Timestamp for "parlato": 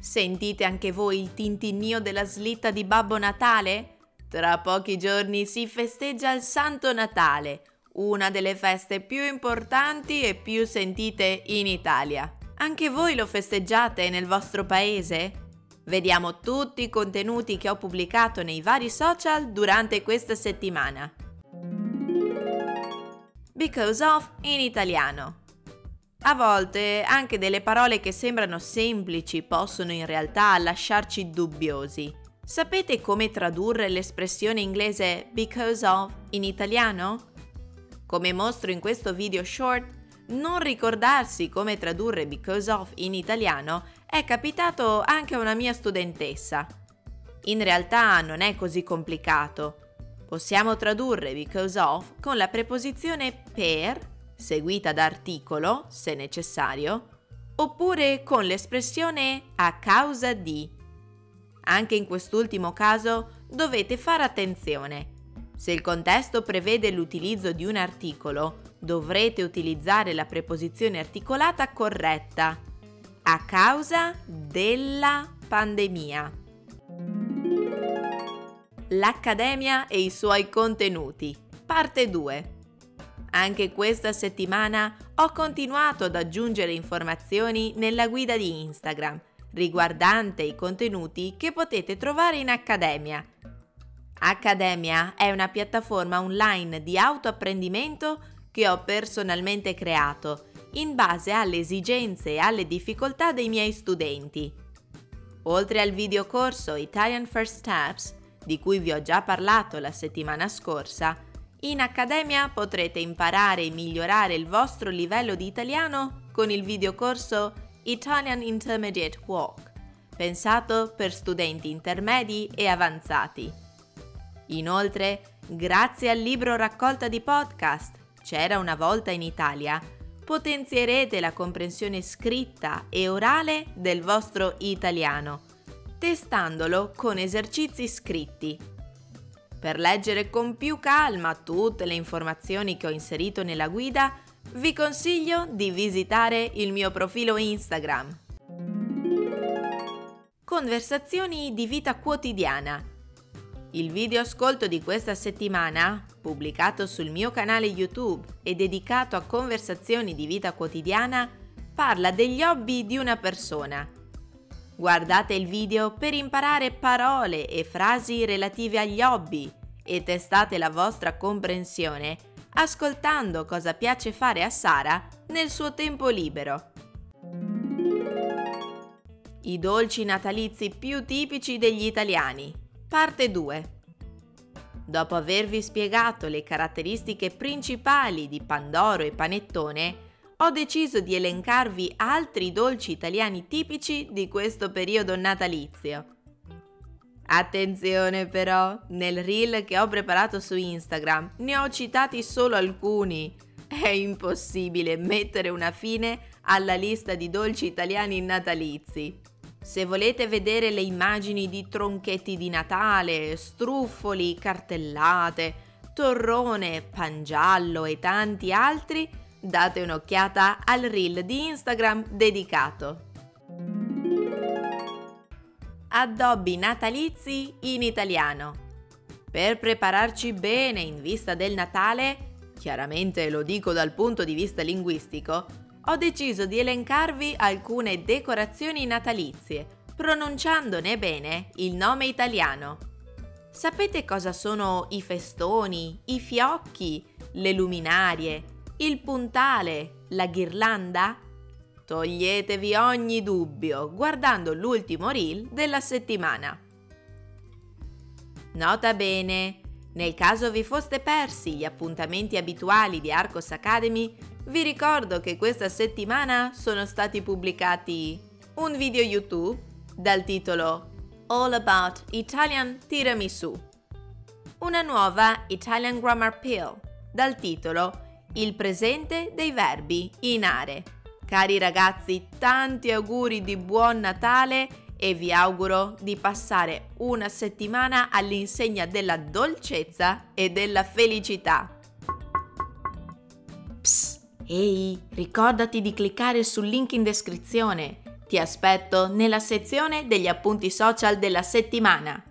109.22-109.78